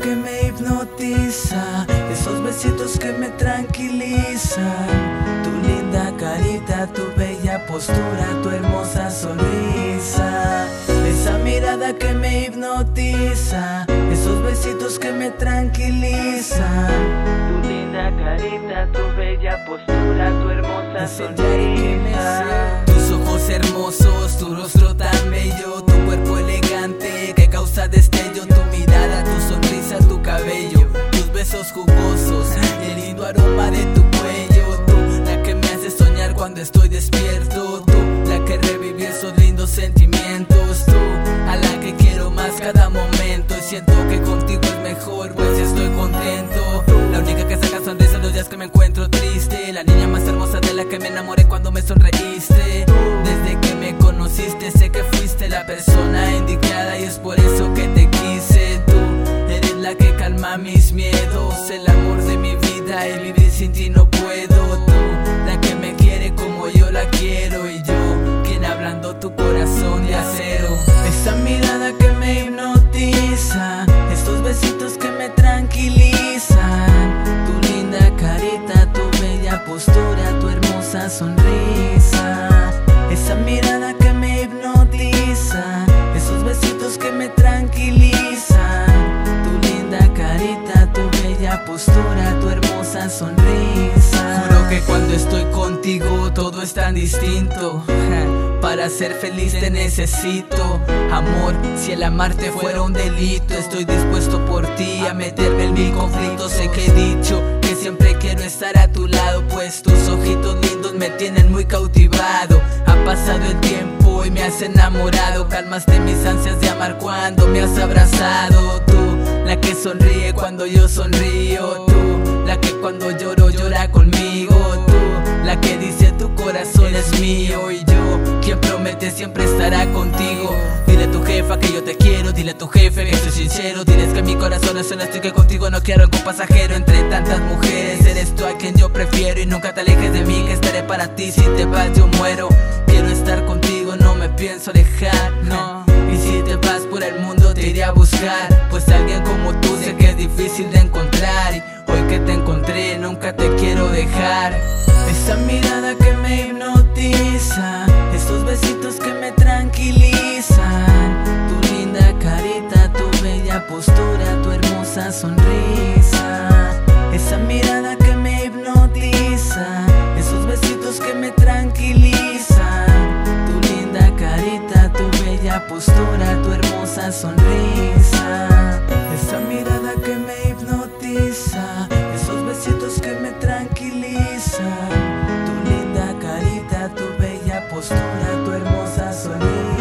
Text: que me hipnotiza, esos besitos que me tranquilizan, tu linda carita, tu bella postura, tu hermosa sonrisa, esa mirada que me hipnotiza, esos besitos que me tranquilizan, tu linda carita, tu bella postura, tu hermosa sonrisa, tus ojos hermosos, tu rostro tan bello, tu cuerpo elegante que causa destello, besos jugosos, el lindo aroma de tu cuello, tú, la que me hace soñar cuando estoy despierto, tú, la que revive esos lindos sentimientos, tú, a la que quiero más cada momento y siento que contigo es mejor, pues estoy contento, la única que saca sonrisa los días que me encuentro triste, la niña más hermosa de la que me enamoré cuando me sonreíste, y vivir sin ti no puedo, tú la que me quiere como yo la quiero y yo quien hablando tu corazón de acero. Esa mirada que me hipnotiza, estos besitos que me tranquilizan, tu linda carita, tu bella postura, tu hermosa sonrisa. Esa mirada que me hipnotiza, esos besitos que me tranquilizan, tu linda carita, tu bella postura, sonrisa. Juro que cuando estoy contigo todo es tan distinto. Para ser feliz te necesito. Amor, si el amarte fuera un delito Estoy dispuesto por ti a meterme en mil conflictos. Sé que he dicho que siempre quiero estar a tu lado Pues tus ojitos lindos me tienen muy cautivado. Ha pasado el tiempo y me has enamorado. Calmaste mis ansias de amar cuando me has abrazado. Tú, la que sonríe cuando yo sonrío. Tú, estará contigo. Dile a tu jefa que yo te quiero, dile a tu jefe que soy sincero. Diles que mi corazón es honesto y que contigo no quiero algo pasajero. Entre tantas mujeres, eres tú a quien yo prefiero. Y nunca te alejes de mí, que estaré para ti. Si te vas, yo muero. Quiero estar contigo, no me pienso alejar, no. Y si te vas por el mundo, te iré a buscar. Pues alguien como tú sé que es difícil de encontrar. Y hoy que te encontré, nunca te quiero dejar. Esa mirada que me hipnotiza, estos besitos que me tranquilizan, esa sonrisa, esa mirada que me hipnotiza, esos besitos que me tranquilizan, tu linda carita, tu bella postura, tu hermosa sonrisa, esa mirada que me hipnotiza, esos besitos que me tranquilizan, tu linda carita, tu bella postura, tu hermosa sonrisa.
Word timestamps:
que 0.00 0.16
me 0.16 0.48
hipnotiza, 0.48 1.86
esos 2.10 2.42
besitos 2.42 2.98
que 2.98 3.12
me 3.12 3.28
tranquilizan, 3.30 4.64
tu 5.42 5.50
linda 5.66 6.12
carita, 6.18 6.86
tu 6.92 7.02
bella 7.16 7.64
postura, 7.66 8.26
tu 8.42 8.50
hermosa 8.50 9.10
sonrisa, 9.10 10.66
esa 11.06 11.38
mirada 11.38 11.92
que 11.94 12.12
me 12.14 12.44
hipnotiza, 12.44 13.86
esos 14.12 14.42
besitos 14.42 14.98
que 14.98 15.12
me 15.12 15.30
tranquilizan, 15.30 16.88
tu 17.48 17.68
linda 17.68 18.12
carita, 18.16 18.88
tu 18.92 19.16
bella 19.16 19.64
postura, 19.66 20.30
tu 20.40 20.50
hermosa 20.50 21.06
sonrisa, 21.06 22.44
tus 22.86 23.10
ojos 23.12 23.48
hermosos, 23.48 24.38
tu 24.38 24.54
rostro 24.54 24.94
tan 24.96 25.30
bello, 25.30 25.82
tu 25.82 25.92
cuerpo 26.06 26.38
elegante 26.38 27.32
que 27.34 27.48
causa 27.48 27.88
destello, 27.88 28.46
besos 31.66 31.72
jugosos, 31.72 32.46
el 32.82 33.00
lindo 33.00 33.24
aroma 33.24 33.70
de 33.70 33.84
tu 33.86 34.02
cuello, 34.02 34.84
tú, 34.86 34.96
la 35.24 35.42
que 35.42 35.54
me 35.54 35.66
hace 35.68 35.90
soñar 35.90 36.34
cuando 36.34 36.60
estoy 36.60 36.88
despierto, 36.88 37.82
tú, 37.86 38.28
la 38.28 38.44
que 38.44 38.58
revive 38.58 39.08
esos 39.08 39.36
lindos 39.38 39.70
sentimientos, 39.70 40.84
tú, 40.86 40.98
a 41.48 41.56
la 41.56 41.80
que 41.80 41.94
quiero 41.94 42.30
más 42.30 42.52
cada 42.60 42.88
momento 42.88 43.54
y 43.58 43.62
siento 43.62 43.92
que 44.08 44.20
contigo 44.22 44.62
es 44.62 44.78
mejor, 44.82 45.34
pues 45.34 45.58
estoy 45.58 45.88
contento, 45.90 46.84
la 47.12 47.18
única 47.20 47.46
que 47.46 47.56
saca 47.56 47.84
sonrisa 47.84 48.18
los 48.18 48.32
días 48.32 48.48
que 48.48 48.56
me 48.56 48.66
encuentro 48.66 49.08
triste, 49.08 49.72
la 49.72 49.82
niña 49.82 50.06
más 50.08 50.22
hermosa 50.26 50.60
de 50.60 50.74
la 50.74 50.84
que 50.84 50.98
me 50.98 51.08
enamoré 51.08 51.46
cuando 51.46 51.70
me 51.72 51.82
sonreíste, 51.82 52.65
y 63.04 63.18
vivir 63.18 63.50
sin 63.50 63.72
ti 63.72 63.90
no 63.90 64.08
puedo, 64.08 64.86
tú 64.86 64.92
la 65.46 65.60
que 65.60 65.74
me 65.74 65.94
quiere 65.94 66.34
como 66.34 66.68
yo 66.68 66.90
la 66.90 67.04
quiero 67.10 67.68
y 67.68 67.82
yo 67.82 68.42
quien 68.42 68.64
hablando 68.64 69.14
tu 69.16 69.34
corazón 69.34 70.06
de 70.06 70.14
acero. 70.14 70.68
Esa 71.06 71.36
mirada 71.36 71.92
que 71.98 72.10
me 72.12 72.40
hipnotiza, 72.40 73.84
estos 74.10 74.42
besitos 74.42 74.96
que 74.96 75.10
me 75.10 75.28
tranquilizan, 75.28 77.24
tu 77.46 77.68
linda 77.68 78.10
carita, 78.16 78.90
tu 78.94 79.10
bella 79.20 79.62
postura, 79.66 80.38
tu 80.40 80.48
hermosa 80.48 81.10
sonrisa. 81.10 82.48
Esa 83.10 83.34
mirada 83.34 83.92
que 83.94 84.12
me 84.14 84.42
hipnotiza, 84.42 85.84
esos 86.16 86.42
besitos 86.44 86.96
que 86.96 87.12
me 87.12 87.28
tranquilizan, 87.28 88.86
tu 89.44 89.68
linda 89.68 89.98
carita, 90.14 90.90
tu 90.94 91.02
bella 91.22 91.64
postura, 91.66 92.25
sonrisa. 93.08 94.44
Juro 94.48 94.68
que 94.68 94.80
cuando 94.80 95.14
estoy 95.14 95.44
contigo 95.52 96.32
todo 96.32 96.62
es 96.62 96.74
tan 96.74 96.94
distinto. 96.94 97.82
Para 98.60 98.88
ser 98.90 99.12
feliz 99.12 99.52
te 99.52 99.70
necesito. 99.70 100.80
Amor, 101.12 101.54
si 101.76 101.92
el 101.92 102.02
amarte 102.02 102.50
fuera 102.50 102.82
un 102.82 102.92
delito 102.92 103.54
Estoy 103.54 103.84
dispuesto 103.84 104.44
por 104.44 104.66
ti 104.74 105.06
a 105.06 105.14
meterme 105.14 105.64
en 105.64 105.74
mil 105.74 105.92
conflictos. 105.92 106.52
Sé 106.52 106.70
que 106.70 106.86
he 106.86 106.92
dicho 106.92 107.42
que 107.62 107.74
siempre 107.74 108.16
quiero 108.18 108.42
estar 108.42 108.76
a 108.76 108.88
tu 108.88 109.06
lado 109.06 109.46
Pues 109.48 109.82
tus 109.82 110.08
ojitos 110.08 110.56
lindos 110.66 110.94
me 110.94 111.10
tienen 111.10 111.52
muy 111.52 111.64
cautivado. 111.64 112.60
Ha 112.86 112.96
pasado 113.04 113.44
el 113.44 113.60
tiempo 113.60 114.24
y 114.24 114.30
me 114.30 114.42
has 114.42 114.60
enamorado. 114.62 115.48
Calmaste 115.48 116.00
mis 116.00 116.24
ansias 116.26 116.60
de 116.60 116.68
amar 116.68 116.98
cuando 116.98 117.46
me 117.46 117.60
has 117.60 117.78
abrazado. 117.78 118.80
Tú, 118.82 119.16
la 119.44 119.60
que 119.60 119.74
sonríe 119.74 120.32
cuando 120.32 120.66
yo 120.66 120.88
sonrío. 120.88 121.84
Tú, 121.86 122.05
estará 129.56 129.86
contigo. 129.92 130.54
Dile 130.86 131.04
a 131.04 131.10
tu 131.10 131.22
jefa 131.22 131.58
que 131.58 131.72
yo 131.72 131.82
te 131.82 131.96
quiero, 131.96 132.32
dile 132.32 132.50
a 132.50 132.58
tu 132.58 132.68
jefe 132.68 133.06
que 133.06 133.16
soy 133.16 133.32
sincero. 133.32 133.84
Diles 133.84 134.12
que 134.12 134.22
mi 134.22 134.34
corazón 134.34 134.76
es 134.76 134.90
honesto 134.92 135.16
y 135.16 135.20
que 135.20 135.32
contigo 135.32 135.70
no 135.70 135.82
quiero 135.82 136.02
algo 136.02 136.18
pasajero. 136.24 136.74
Entre 136.74 137.02
tantas 137.04 137.40
mujeres, 137.40 138.04
eres 138.04 138.34
tú 138.34 138.44
a 138.44 138.56
quien 138.58 138.76
yo 138.76 138.92
prefiero. 138.92 139.40
Y 139.40 139.46
nunca 139.46 139.72
te 139.72 139.80
alejes 139.80 140.12
de 140.12 140.24
mí, 140.24 140.44
que 140.46 140.52
estaré 140.52 140.82
para 140.82 141.14
ti. 141.14 141.32
Si 141.32 141.40
te 141.40 141.64
vas, 141.64 141.90
yo 141.96 142.06
muero. 142.18 142.48
Quiero 142.86 143.08
estar 143.08 143.44
contigo, 143.46 143.96
no 143.96 144.14
me 144.14 144.28
pienso 144.28 144.70
alejar, 144.70 145.32
no. 145.42 145.84
Y 146.12 146.16
si 146.18 146.42
te 146.42 146.56
vas 146.56 146.82
por 146.90 147.02
el 147.02 147.18
mundo, 147.20 147.54
te 147.54 147.68
iré 147.68 147.84
a 147.84 147.92
buscar. 147.92 148.68
Pues 148.70 148.86
alguien 148.90 149.22
como 149.22 149.58
tú 149.60 149.76
sé 149.82 149.96
que 149.96 150.10
es 150.10 150.16
difícil 150.18 150.70
de 150.70 150.80
encontrar. 150.80 151.54
Y 151.54 151.62
hoy 151.90 152.02
que 152.08 152.20
te 152.20 152.32
encontré, 152.32 152.98
nunca 152.98 153.34
te 153.34 153.54
quiero 153.56 153.88
dejar. 153.88 154.54
Esa 155.10 155.36
mirada 155.36 155.94
que 155.94 156.12
me 156.14 156.42
hipnotiza, 156.42 157.86
estos 158.14 158.44
besitos 158.44 158.96
que 158.96 159.12
me 159.12 159.32
tranquilizan, 159.32 159.45
esa 164.96 165.12
sonrisa, 165.12 166.48
esa 167.12 167.36
mirada 167.36 167.96
que 167.96 168.16
me 168.16 168.46
hipnotiza, 168.46 169.66
esos 170.18 170.46
besitos 170.46 171.00
que 171.00 171.12
me 171.12 171.30
tranquilizan, 171.32 173.24
tu 173.46 173.60
linda 173.68 174.10
carita, 174.16 174.90
tu 174.94 175.06
bella 175.22 175.66
postura, 175.68 176.40
tu 176.42 176.50
hermosa 176.50 177.12
sonrisa, 177.12 178.48
esa 179.14 179.38
mirada 179.40 179.92
que 180.02 180.16
me 180.16 180.48
hipnotiza, 180.48 181.88
esos 182.14 182.46
besitos 182.46 182.98
que 182.98 183.12
me 183.16 183.32
tranquilizan, 183.32 184.64
tu 185.44 185.70
linda 185.70 186.14
carita, 186.18 186.88
tu 186.94 187.04
bella 187.22 187.68
postura, 187.68 188.44
tu 188.46 188.50
hermosa 188.50 189.12
sonrisa. 189.12 189.75